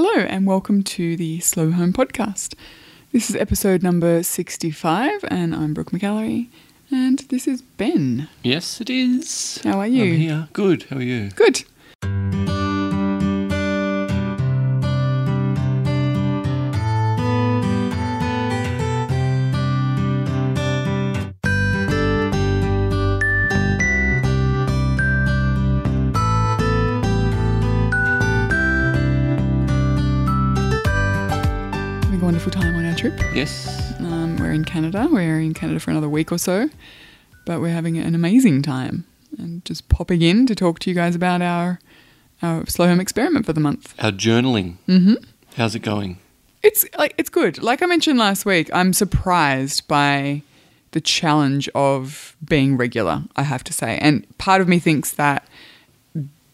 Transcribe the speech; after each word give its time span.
Hello, 0.00 0.20
and 0.28 0.46
welcome 0.46 0.84
to 0.84 1.16
the 1.16 1.40
Slow 1.40 1.72
Home 1.72 1.92
Podcast. 1.92 2.54
This 3.10 3.28
is 3.28 3.34
episode 3.34 3.82
number 3.82 4.22
65, 4.22 5.24
and 5.26 5.52
I'm 5.52 5.74
Brooke 5.74 5.90
McAlary, 5.90 6.46
and 6.88 7.18
this 7.30 7.48
is 7.48 7.62
Ben. 7.62 8.28
Yes, 8.44 8.80
it 8.80 8.90
is. 8.90 9.60
How 9.64 9.80
are 9.80 9.88
you? 9.88 10.04
I'm 10.04 10.20
here. 10.20 10.48
Good. 10.52 10.84
How 10.84 10.98
are 10.98 11.02
you? 11.02 11.30
Good. 11.30 11.64
Wonderful 32.28 32.52
time 32.52 32.76
on 32.76 32.84
our 32.84 32.94
trip. 32.94 33.18
Yes. 33.34 33.98
Um, 34.00 34.36
we're 34.36 34.52
in 34.52 34.62
Canada. 34.62 35.08
We're 35.10 35.40
in 35.40 35.54
Canada 35.54 35.80
for 35.80 35.90
another 35.90 36.10
week 36.10 36.30
or 36.30 36.36
so, 36.36 36.68
but 37.46 37.62
we're 37.62 37.72
having 37.72 37.96
an 37.96 38.14
amazing 38.14 38.60
time 38.60 39.06
and 39.38 39.64
just 39.64 39.88
popping 39.88 40.20
in 40.20 40.44
to 40.44 40.54
talk 40.54 40.78
to 40.80 40.90
you 40.90 40.94
guys 40.94 41.14
about 41.14 41.40
our 41.40 41.80
our 42.42 42.66
slow 42.66 42.86
home 42.86 43.00
experiment 43.00 43.46
for 43.46 43.54
the 43.54 43.60
month. 43.60 43.94
Our 43.98 44.12
journaling. 44.12 44.76
Mm-hmm. 44.86 45.14
How's 45.56 45.74
it 45.74 45.78
going? 45.78 46.18
It's 46.62 46.84
like 46.98 47.14
it's 47.16 47.30
good. 47.30 47.62
Like 47.62 47.82
I 47.82 47.86
mentioned 47.86 48.18
last 48.18 48.44
week, 48.44 48.68
I'm 48.74 48.92
surprised 48.92 49.88
by 49.88 50.42
the 50.90 51.00
challenge 51.00 51.70
of 51.74 52.36
being 52.44 52.76
regular. 52.76 53.22
I 53.36 53.44
have 53.44 53.64
to 53.64 53.72
say, 53.72 53.96
and 54.02 54.26
part 54.36 54.60
of 54.60 54.68
me 54.68 54.78
thinks 54.78 55.12
that 55.12 55.48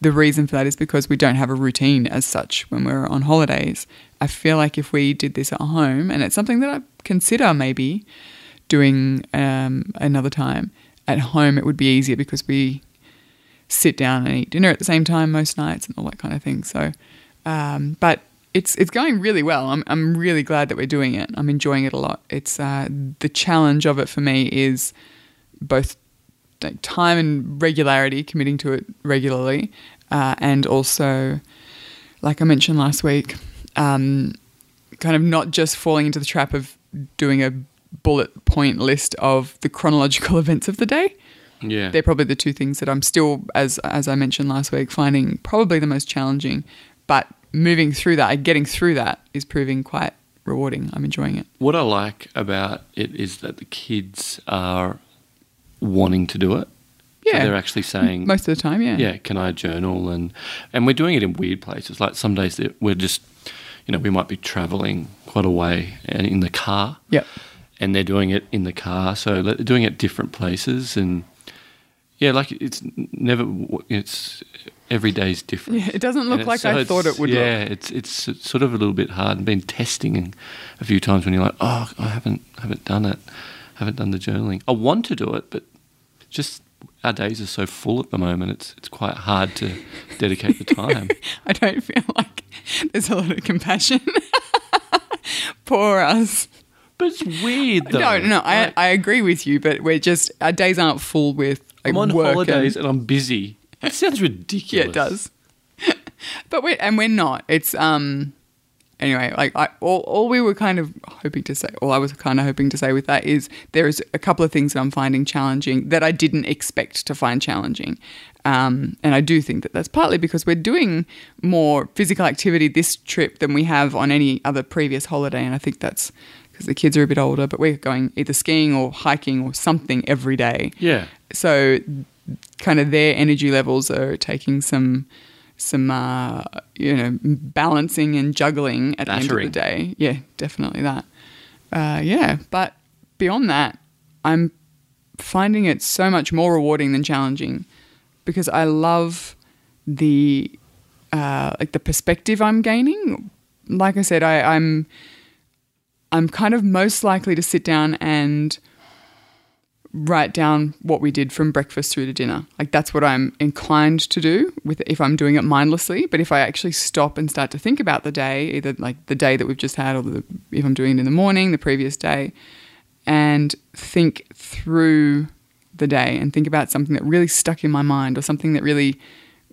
the 0.05 0.11
reason 0.11 0.45
for 0.45 0.55
that 0.55 0.67
is 0.67 0.75
because 0.75 1.09
we 1.09 1.17
don't 1.17 1.33
have 1.33 1.49
a 1.49 1.55
routine 1.55 2.05
as 2.05 2.27
such 2.27 2.69
when 2.69 2.83
we're 2.83 3.07
on 3.07 3.23
holidays. 3.23 3.87
I 4.21 4.27
feel 4.27 4.55
like 4.55 4.77
if 4.77 4.93
we 4.93 5.15
did 5.15 5.33
this 5.33 5.51
at 5.51 5.59
home, 5.59 6.11
and 6.11 6.21
it's 6.21 6.35
something 6.35 6.59
that 6.59 6.69
I 6.69 6.81
consider 7.03 7.55
maybe 7.55 8.05
doing 8.67 9.25
um, 9.33 9.91
another 9.95 10.29
time 10.29 10.69
at 11.07 11.17
home, 11.17 11.57
it 11.57 11.65
would 11.65 11.75
be 11.75 11.87
easier 11.87 12.15
because 12.15 12.47
we 12.47 12.83
sit 13.67 13.97
down 13.97 14.27
and 14.27 14.35
eat 14.35 14.51
dinner 14.51 14.69
at 14.69 14.77
the 14.77 14.85
same 14.85 15.03
time 15.05 15.31
most 15.31 15.57
nights 15.57 15.87
and 15.87 15.97
all 15.97 16.05
that 16.05 16.19
kind 16.19 16.35
of 16.35 16.43
thing. 16.43 16.63
So, 16.63 16.91
um, 17.47 17.97
but 17.99 18.19
it's 18.53 18.75
it's 18.75 18.91
going 18.91 19.19
really 19.19 19.41
well. 19.41 19.71
I'm 19.71 19.83
I'm 19.87 20.15
really 20.15 20.43
glad 20.43 20.69
that 20.69 20.77
we're 20.77 20.85
doing 20.85 21.15
it. 21.15 21.31
I'm 21.33 21.49
enjoying 21.49 21.85
it 21.85 21.93
a 21.93 21.97
lot. 21.97 22.21
It's 22.29 22.59
uh, 22.59 22.89
the 23.21 23.29
challenge 23.29 23.87
of 23.87 23.97
it 23.97 24.07
for 24.07 24.21
me 24.21 24.49
is 24.51 24.93
both 25.61 25.97
time 26.81 27.17
and 27.17 27.61
regularity, 27.61 28.23
committing 28.23 28.57
to 28.59 28.73
it 28.73 28.85
regularly, 29.03 29.71
uh, 30.11 30.35
and 30.39 30.65
also, 30.65 31.39
like 32.21 32.41
I 32.41 32.45
mentioned 32.45 32.77
last 32.77 33.03
week, 33.03 33.35
um, 33.75 34.33
kind 34.99 35.15
of 35.15 35.21
not 35.21 35.51
just 35.51 35.75
falling 35.75 36.05
into 36.05 36.19
the 36.19 36.25
trap 36.25 36.53
of 36.53 36.77
doing 37.17 37.43
a 37.43 37.51
bullet 38.03 38.45
point 38.45 38.77
list 38.79 39.15
of 39.15 39.57
the 39.61 39.69
chronological 39.69 40.37
events 40.43 40.67
of 40.67 40.77
the 40.77 40.85
day. 40.85 41.15
Yeah. 41.61 41.89
They're 41.89 42.03
probably 42.03 42.25
the 42.25 42.35
two 42.35 42.53
things 42.53 42.79
that 42.79 42.89
I'm 42.89 43.01
still, 43.01 43.43
as 43.55 43.79
as 43.79 44.07
I 44.07 44.15
mentioned 44.15 44.49
last 44.49 44.71
week, 44.71 44.91
finding 44.91 45.37
probably 45.39 45.79
the 45.79 45.87
most 45.87 46.07
challenging. 46.07 46.63
But 47.07 47.27
moving 47.53 47.91
through 47.91 48.17
that, 48.17 48.43
getting 48.43 48.65
through 48.65 48.95
that, 48.95 49.21
is 49.33 49.45
proving 49.45 49.83
quite 49.83 50.13
rewarding. 50.43 50.89
I'm 50.93 51.05
enjoying 51.05 51.37
it. 51.37 51.47
what 51.57 51.75
I 51.75 51.81
like 51.81 52.27
about 52.35 52.81
it 52.93 53.15
is 53.15 53.37
that 53.39 53.57
the 53.57 53.65
kids 53.65 54.39
are 54.47 54.99
wanting 55.79 56.27
to 56.27 56.37
do 56.37 56.55
it. 56.55 56.67
So 57.25 57.31
Yeah. 57.37 57.43
they're 57.45 57.55
actually 57.55 57.81
saying, 57.81 58.27
Most 58.27 58.47
of 58.47 58.55
the 58.55 58.61
time, 58.61 58.81
yeah. 58.81 58.97
yeah, 58.97 59.17
can 59.17 59.37
I 59.37 59.51
journal? 59.51 60.09
And 60.09 60.31
and 60.73 60.85
we're 60.85 60.93
doing 60.93 61.15
it 61.15 61.23
in 61.23 61.33
weird 61.33 61.61
places. 61.61 61.99
Like 61.99 62.15
some 62.15 62.35
days 62.35 62.59
we're 62.79 62.95
just, 62.95 63.21
you 63.85 63.91
know, 63.91 63.97
we 63.97 64.09
might 64.09 64.27
be 64.27 64.37
traveling 64.37 65.07
quite 65.25 65.45
a 65.45 65.49
way 65.49 65.95
and 66.05 66.25
in 66.27 66.39
the 66.41 66.49
car. 66.49 66.97
Yeah. 67.09 67.23
and 67.79 67.93
they're 67.93 68.03
doing 68.05 68.29
it 68.29 68.45
in 68.51 68.63
the 68.63 68.71
car. 68.73 69.15
So 69.15 69.41
they're 69.41 69.55
doing 69.55 69.83
it 69.83 69.97
different 69.97 70.31
places, 70.31 70.95
and 70.95 71.23
yeah, 72.19 72.31
like 72.31 72.51
it's 72.53 72.81
never. 73.11 73.43
It's 73.89 74.43
every 74.89 75.11
day's 75.11 75.41
different. 75.41 75.79
Yeah, 75.79 75.89
it 75.93 75.99
doesn't 75.99 76.29
look 76.29 76.45
like 76.47 76.59
so 76.61 76.69
I 76.69 76.83
thought 76.85 77.05
it 77.05 77.19
would 77.19 77.29
Yeah, 77.29 77.59
look. 77.63 77.71
it's 77.71 77.91
it's 77.91 78.11
sort 78.49 78.61
of 78.63 78.73
a 78.73 78.77
little 78.77 78.93
bit 78.93 79.09
hard. 79.09 79.37
and 79.37 79.45
been 79.45 79.61
testing 79.61 80.33
a 80.79 80.85
few 80.85 80.99
times 81.01 81.25
when 81.25 81.33
you're 81.33 81.43
like, 81.43 81.55
oh, 81.59 81.91
I 81.99 82.07
haven't 82.09 82.41
haven't 82.59 82.85
done 82.85 83.03
it, 83.05 83.19
haven't 83.75 83.97
done 83.97 84.11
the 84.11 84.19
journaling. 84.19 84.61
I 84.67 84.71
want 84.71 85.03
to 85.07 85.15
do 85.15 85.33
it, 85.33 85.49
but 85.49 85.63
just 86.29 86.61
our 87.03 87.13
days 87.13 87.39
are 87.39 87.45
so 87.45 87.65
full 87.65 87.99
at 87.99 88.09
the 88.11 88.17
moment. 88.17 88.51
It's 88.51 88.75
it's 88.77 88.89
quite 88.89 89.13
hard 89.15 89.55
to 89.57 89.71
dedicate 90.17 90.57
the 90.57 90.65
time. 90.65 91.09
I 91.45 91.53
don't 91.53 91.81
feel 91.81 92.03
like 92.15 92.43
there's 92.91 93.09
a 93.09 93.15
lot 93.15 93.31
of 93.31 93.43
compassion. 93.43 94.01
Poor 95.65 95.99
us. 95.99 96.47
but 96.97 97.07
it's 97.07 97.23
weird 97.43 97.87
though. 97.91 97.99
no, 97.99 98.17
no, 98.17 98.27
no. 98.27 98.41
I, 98.43 98.73
I 98.75 98.87
agree 98.87 99.21
with 99.21 99.45
you, 99.47 99.59
but 99.59 99.81
we're 99.81 99.99
just 99.99 100.31
our 100.41 100.51
days 100.51 100.79
aren't 100.79 101.01
full 101.01 101.33
with 101.33 101.59
like 101.83 101.93
I'm 101.93 101.97
on 101.97 102.13
work 102.13 102.33
holidays 102.33 102.75
and, 102.75 102.85
I'm 102.87 103.01
busy. 103.01 103.57
That 103.81 103.93
sounds 103.93 104.21
ridiculous. 104.21 104.65
Yeah, 104.73 104.89
it 104.89 104.93
does. 104.93 105.31
but 106.49 106.63
we 106.63 106.75
and 106.77 106.97
we're 106.97 107.07
not. 107.07 107.43
It's 107.47 107.75
um 107.75 108.33
anyway, 108.99 109.33
like 109.37 109.55
I 109.55 109.69
all, 109.79 109.99
all 110.01 110.29
we 110.29 110.41
were 110.41 110.53
kind 110.55 110.79
of 110.79 110.93
hoping 111.07 111.43
to 111.43 111.55
say 111.55 111.67
all 111.81 111.91
I 111.91 111.97
was 111.97 112.13
kind 112.13 112.39
of 112.39 112.45
hoping 112.45 112.69
to 112.69 112.77
say 112.77 112.93
with 112.93 113.05
that 113.07 113.25
is 113.25 113.49
there 113.73 113.87
is 113.87 114.03
a 114.13 114.19
couple 114.19 114.43
of 114.45 114.51
things 114.51 114.73
that 114.73 114.79
I'm 114.79 114.91
finding 114.91 115.25
challenging 115.25 115.89
that 115.89 116.03
I 116.03 116.11
didn't 116.11 116.45
expect 116.45 117.05
to 117.07 117.15
find 117.15 117.41
challenging. 117.41 117.97
Um, 118.45 118.95
and 119.01 119.15
I 119.15 119.21
do 119.21 119.41
think 119.41 119.63
that 119.63 119.73
that's 119.73 119.87
partly 119.87 120.17
because 120.19 120.45
we're 120.45 120.55
doing 120.55 121.05
more 121.41 121.89
physical 121.95 122.25
activity 122.25 122.67
this 122.67 122.95
trip 122.97 123.39
than 123.39 123.53
we 123.53 123.63
have 123.63 123.95
on 123.95 124.11
any 124.11 124.39
other 124.45 124.61
previous 124.61 125.05
holiday. 125.05 125.43
And 125.43 125.55
I 125.55 125.57
think 125.57 125.79
that's 125.79 126.11
because 126.51 126.67
the 126.67 126.75
kids 126.75 126.95
are 126.95 127.03
a 127.03 127.07
bit 127.07 127.17
older, 127.17 127.47
but 127.47 127.59
we're 127.59 127.75
going 127.75 128.13
either 128.15 128.33
skiing 128.33 128.73
or 128.73 128.91
hiking 128.91 129.43
or 129.43 129.53
something 129.53 130.07
every 130.07 130.37
day 130.37 130.71
Yeah. 130.79 131.07
so 131.33 131.79
kind 132.59 132.79
of 132.79 132.91
their 132.91 133.15
energy 133.15 133.51
levels 133.51 133.91
are 133.91 134.15
taking 134.15 134.61
some 134.61 135.05
some 135.57 135.89
uh, 135.89 136.43
you 136.75 136.95
know 136.95 137.17
balancing 137.23 138.15
and 138.15 138.35
juggling 138.35 138.99
at 138.99 139.07
the 139.07 139.13
end 139.13 139.31
of 139.31 139.37
the 139.37 139.49
day. 139.49 139.95
Yeah 139.97 140.17
definitely 140.37 140.81
that. 140.81 141.05
Uh, 141.71 141.99
yeah 142.03 142.37
but 142.51 142.73
beyond 143.17 143.49
that 143.49 143.77
i'm 144.23 144.51
finding 145.17 145.65
it 145.65 145.81
so 145.81 146.09
much 146.09 146.31
more 146.31 146.53
rewarding 146.53 146.91
than 146.91 147.03
challenging 147.03 147.65
because 148.23 148.47
i 148.49 148.63
love 148.63 149.35
the 149.87 150.49
uh, 151.11 151.55
like 151.59 151.71
the 151.71 151.79
perspective 151.79 152.41
i'm 152.41 152.61
gaining. 152.61 153.29
Like 153.67 153.97
i 153.97 154.01
said 154.01 154.23
I, 154.23 154.41
i'm 154.55 154.85
i'm 156.11 156.29
kind 156.29 156.53
of 156.53 156.63
most 156.63 157.03
likely 157.03 157.35
to 157.35 157.41
sit 157.41 157.63
down 157.63 157.95
and 157.95 158.57
write 159.95 160.33
down 160.33 160.73
what 160.81 160.99
we 160.99 161.09
did 161.09 161.31
from 161.31 161.51
breakfast 161.51 161.93
through 161.93 162.05
to 162.05 162.13
dinner. 162.13 162.45
Like 162.59 162.71
that's 162.71 162.93
what 162.93 163.03
I'm 163.03 163.33
inclined 163.39 164.01
to 164.01 164.19
do 164.19 164.51
with 164.65 164.81
if 164.85 164.99
I'm 164.99 165.15
doing 165.15 165.35
it 165.35 165.43
mindlessly. 165.43 166.05
But 166.05 166.19
if 166.19 166.31
I 166.31 166.41
actually 166.41 166.73
stop 166.73 167.17
and 167.17 167.31
start 167.31 167.49
to 167.51 167.59
think 167.59 167.79
about 167.79 168.03
the 168.03 168.11
day, 168.11 168.47
either 168.51 168.73
like 168.77 169.03
the 169.05 169.15
day 169.15 169.37
that 169.37 169.47
we've 169.47 169.57
just 169.57 169.77
had, 169.77 169.95
or 169.95 170.01
the, 170.03 170.23
if 170.51 170.65
I'm 170.65 170.73
doing 170.73 170.97
it 170.97 170.99
in 170.99 171.05
the 171.05 171.11
morning, 171.11 171.51
the 171.51 171.57
previous 171.57 171.95
day, 171.95 172.33
and 173.07 173.55
think 173.73 174.25
through 174.33 175.27
the 175.73 175.87
day 175.87 176.17
and 176.17 176.33
think 176.33 176.47
about 176.47 176.69
something 176.69 176.93
that 176.93 177.03
really 177.03 177.27
stuck 177.27 177.63
in 177.63 177.71
my 177.71 177.81
mind 177.81 178.17
or 178.17 178.21
something 178.21 178.53
that 178.53 178.63
really 178.63 178.99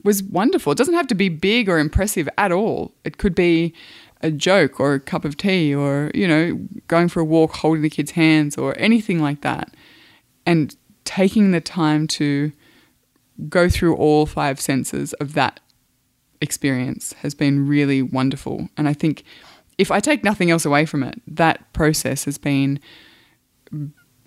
was 0.03 0.23
wonderful. 0.23 0.73
It 0.73 0.79
doesn't 0.79 0.95
have 0.95 1.07
to 1.09 1.15
be 1.15 1.29
big 1.29 1.69
or 1.69 1.79
impressive 1.79 2.29
at 2.37 2.51
all. 2.51 2.93
It 3.05 3.19
could 3.19 3.35
be 3.35 3.75
a 4.23 4.31
joke 4.31 4.81
or 4.81 4.95
a 4.95 5.01
cup 5.01 5.25
of 5.25 5.37
tea 5.37 5.75
or, 5.75 6.11
you 6.15 6.27
know, 6.27 6.61
going 6.89 7.09
for 7.09 7.21
a 7.21 7.25
walk, 7.25 7.53
holding 7.57 7.83
the 7.83 7.91
kids' 7.91 8.13
hands 8.13 8.57
or 8.57 8.77
anything 8.79 9.21
like 9.21 9.43
that. 9.43 9.75
And 10.47 10.75
taking 11.05 11.51
the 11.53 11.61
time 11.61 12.07
to 12.09 12.53
go 13.49 13.69
through 13.69 13.97
all 13.97 14.27
five 14.27 14.61
senses 14.61 15.13
of 15.15 15.35
that 15.35 15.61
experience 16.41 17.13
has 17.15 17.35
been 17.35 17.67
really 17.67 18.03
wonderful. 18.03 18.69
And 18.77 18.89
I 18.89 18.93
think 18.93 19.25
if 19.79 19.91
I 19.91 20.01
take 20.01 20.23
nothing 20.23 20.51
else 20.51 20.65
away 20.65 20.85
from 20.87 21.03
it, 21.03 21.21
that 21.27 21.73
process 21.73 22.25
has 22.25 22.39
been 22.39 22.81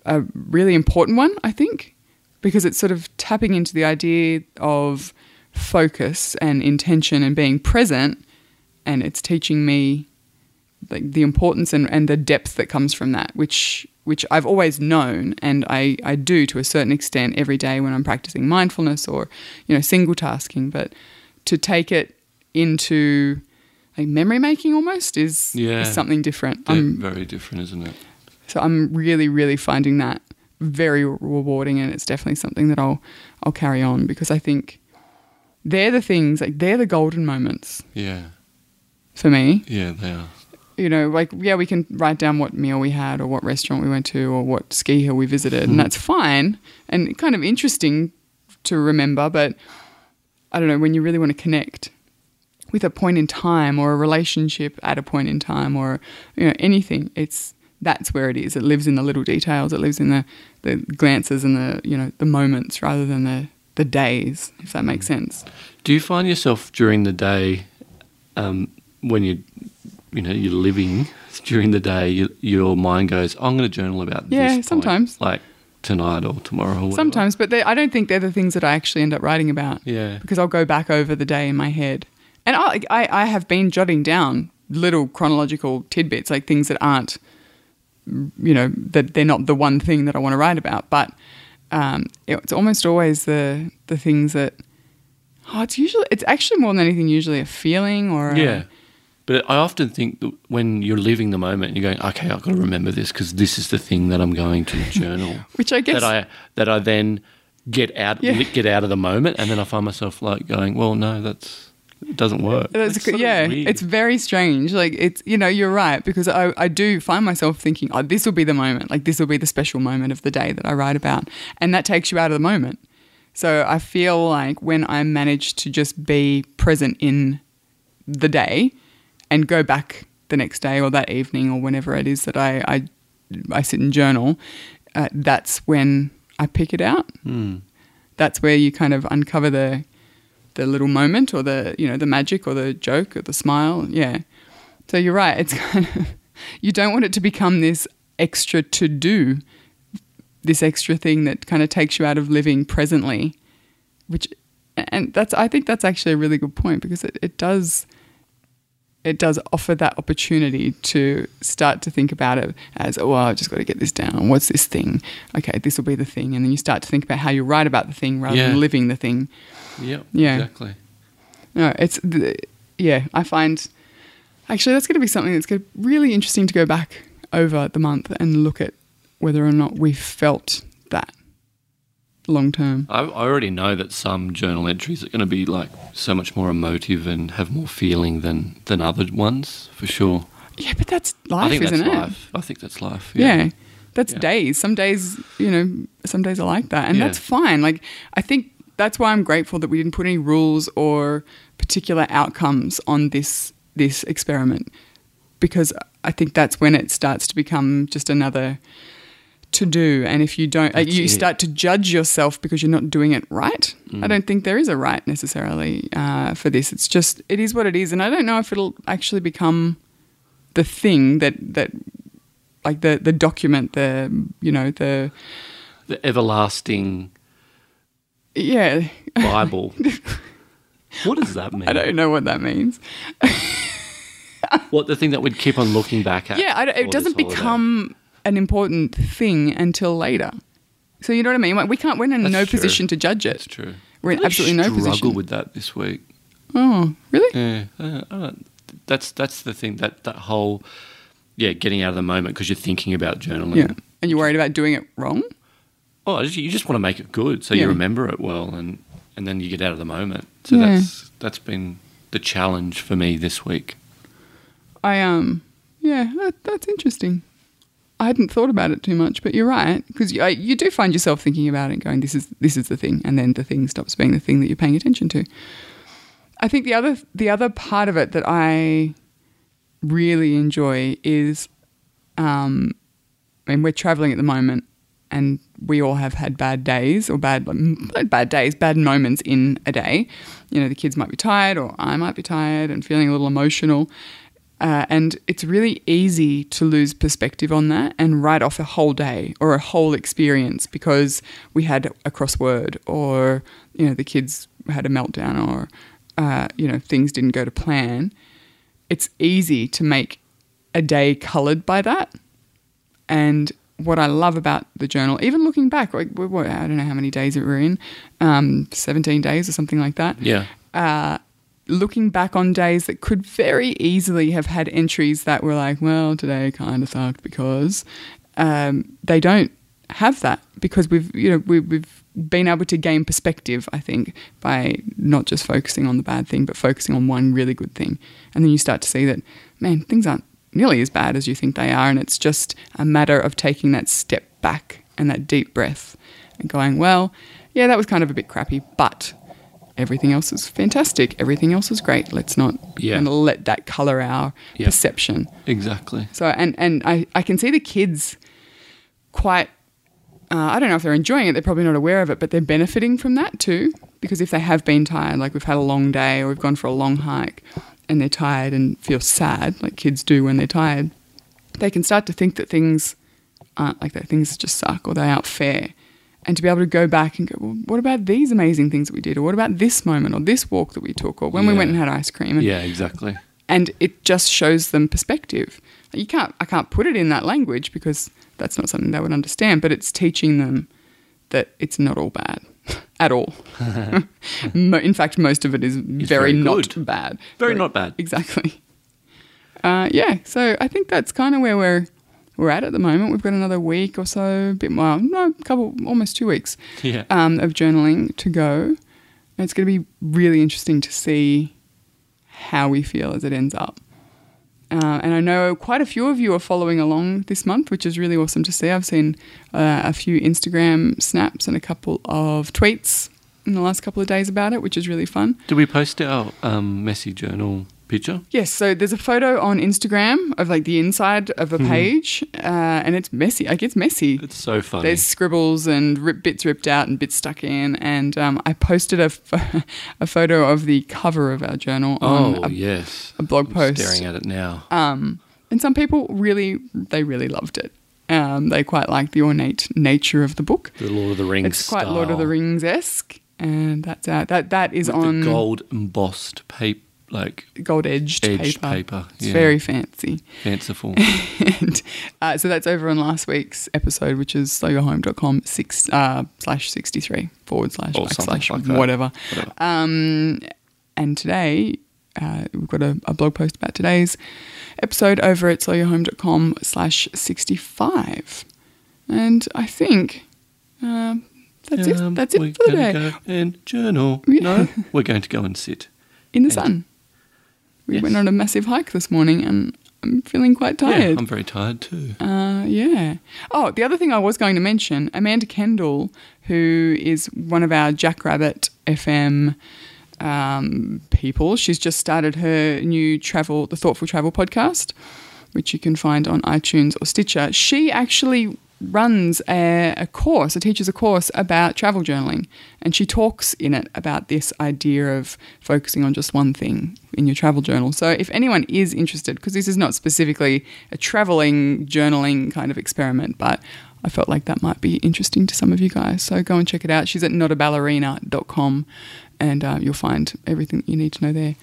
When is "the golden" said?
36.78-37.26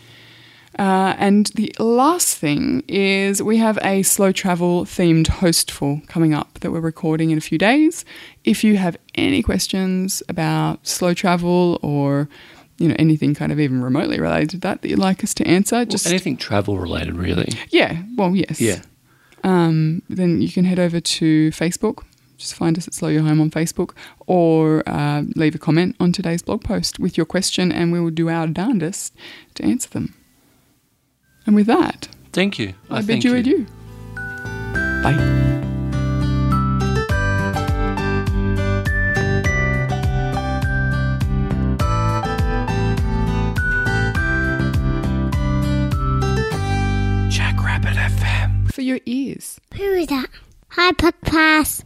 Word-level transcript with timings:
Uh, 0.79 1.15
and 1.19 1.47
the 1.55 1.71
last 1.79 2.35
thing 2.37 2.83
is 2.87 3.41
we 3.43 3.57
have 3.57 3.77
a 3.83 4.01
slow 4.03 4.31
travel 4.31 4.85
themed 4.85 5.27
hostful 5.27 6.01
coming 6.07 6.33
up 6.33 6.59
that 6.61 6.71
we're 6.71 6.79
recording 6.79 7.29
in 7.31 7.37
a 7.37 7.41
few 7.41 7.57
days. 7.57 8.03
If 8.43 8.63
you 8.63 8.77
have 8.77 8.97
any 9.15 9.43
questions 9.43 10.23
about 10.27 10.85
slow 10.87 11.13
travel 11.13 11.79
or 11.83 12.27
you 12.79 12.87
know 12.87 12.95
anything 12.97 13.35
kind 13.35 13.51
of 13.51 13.59
even 13.59 13.83
remotely 13.83 14.19
related 14.19 14.49
to 14.49 14.57
that 14.59 14.81
that 14.81 14.89
you'd 14.89 14.97
like 14.97 15.23
us 15.23 15.33
to 15.35 15.47
answer, 15.47 15.85
just 15.85 16.07
Anything 16.07 16.37
travel 16.37 16.79
related, 16.79 17.15
really. 17.15 17.49
yeah, 17.69 18.01
well 18.17 18.35
yes, 18.35 18.59
um, 19.43 20.01
then 20.09 20.41
you 20.41 20.49
can 20.51 20.65
head 20.65 20.79
over 20.79 20.99
to 20.99 21.49
Facebook. 21.51 22.03
Just 22.37 22.55
find 22.55 22.77
us 22.77 22.87
at 22.87 22.93
Slow 22.95 23.09
Your 23.09 23.21
Home 23.21 23.39
on 23.39 23.51
Facebook 23.51 23.91
or 24.25 24.81
uh, 24.87 25.21
leave 25.35 25.53
a 25.55 25.59
comment 25.59 25.95
on 25.99 26.11
today's 26.11 26.41
blog 26.41 26.63
post 26.63 26.97
with 26.99 27.15
your 27.15 27.27
question, 27.27 27.71
and 27.71 27.91
we 27.93 27.99
will 28.01 28.09
do 28.09 28.27
our 28.27 28.47
darndest 28.47 29.13
to 29.53 29.63
answer 29.63 29.89
them. 29.89 30.15
And 31.45 31.55
with 31.55 31.67
that, 31.67 32.07
Thank 32.31 32.57
you. 32.57 32.73
I, 32.89 32.95
uh, 32.95 32.97
bid 32.99 33.07
thank 33.07 33.23
you 33.25 33.35
adieu. 33.35 33.65
Bye. 35.03 35.39
Jackrabbit 47.29 47.93
FM 47.95 48.71
for 48.71 48.81
your 48.81 48.99
ears. 49.05 49.59
Who 49.75 49.83
is 49.83 50.07
that? 50.07 50.27
Hi, 50.69 50.91
Podcast. 50.91 51.83